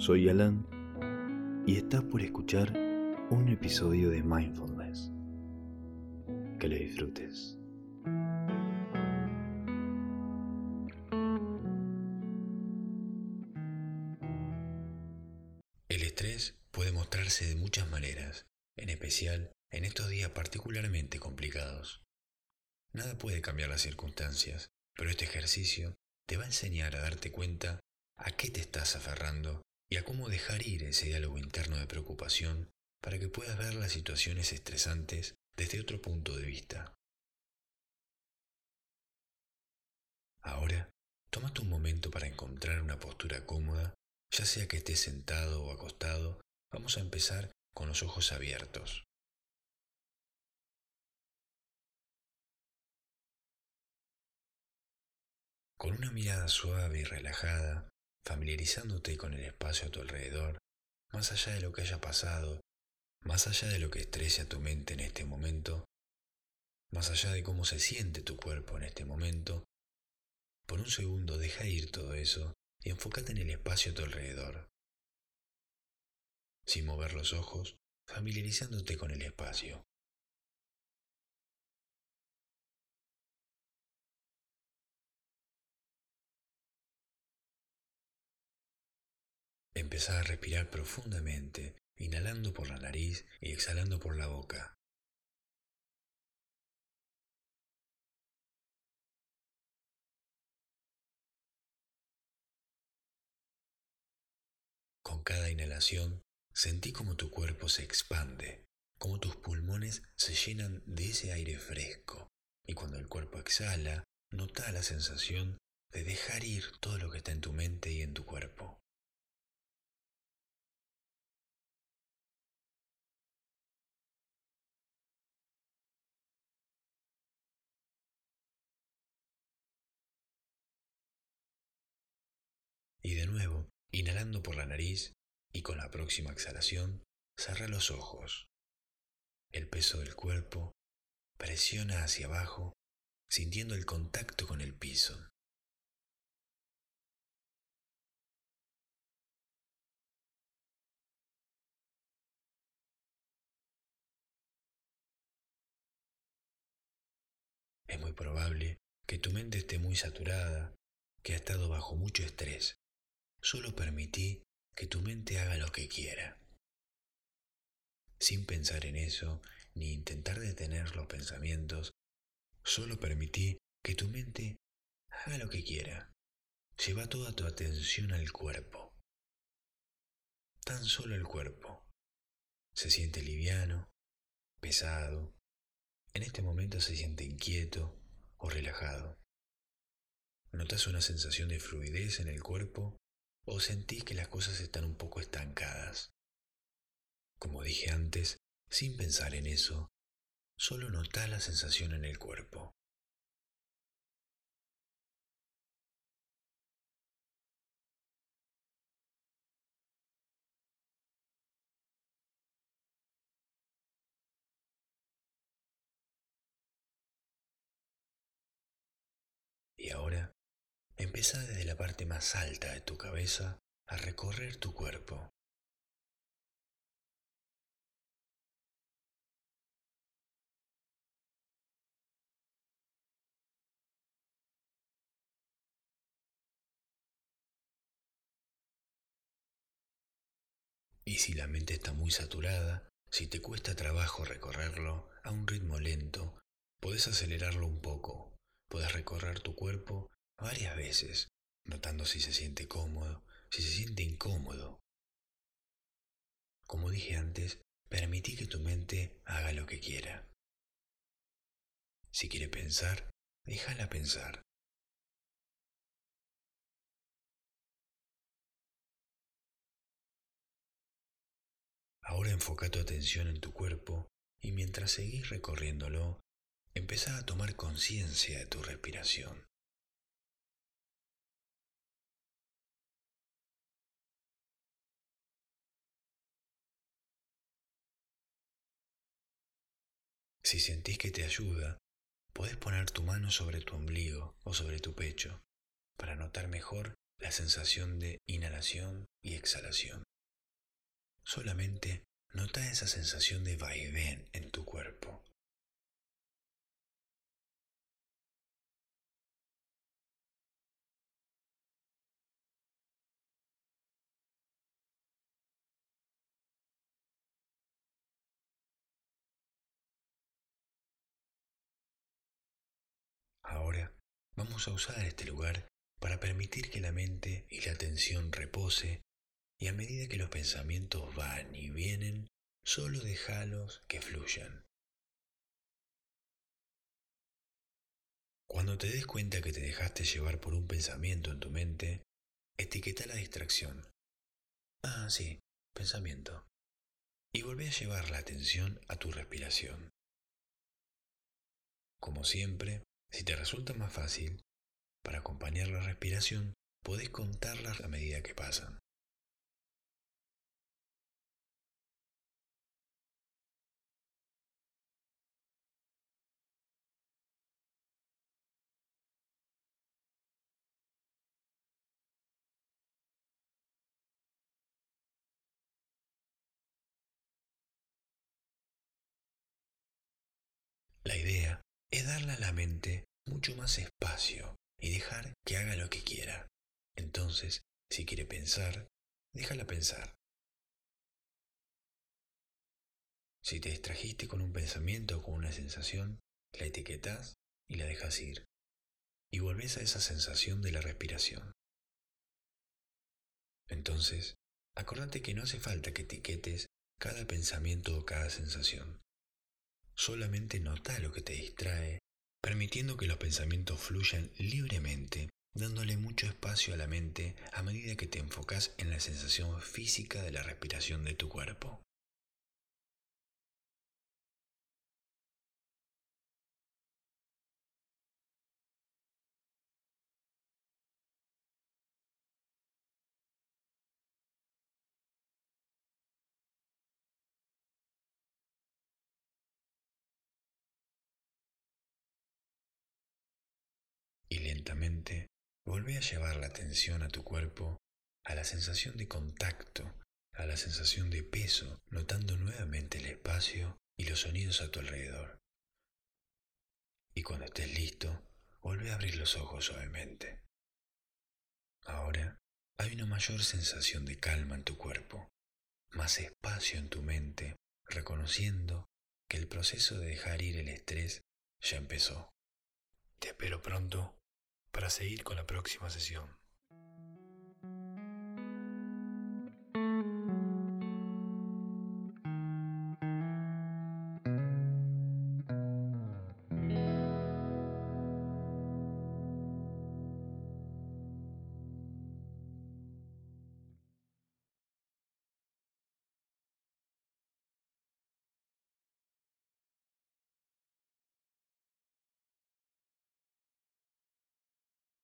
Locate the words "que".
6.58-6.68, 33.18-33.28, 44.68-44.76, 61.72-61.82, 63.90-64.00, 117.10-117.16, 159.08-159.18, 161.24-161.32, 164.74-164.86, 165.72-165.88, 173.82-173.94, 175.48-175.64, 194.04-194.14, 258.36-258.46, 259.66-259.80, 290.98-291.10, 326.70-326.80, 330.08-330.16, 333.86-334.00, 339.42-339.52, 358.22-358.34, 385.44-385.56, 385.90-386.02, 405.22-405.34, 405.92-406.02, 411.12-411.20, 412.96-413.06, 417.96-418.06, 469.28-469.38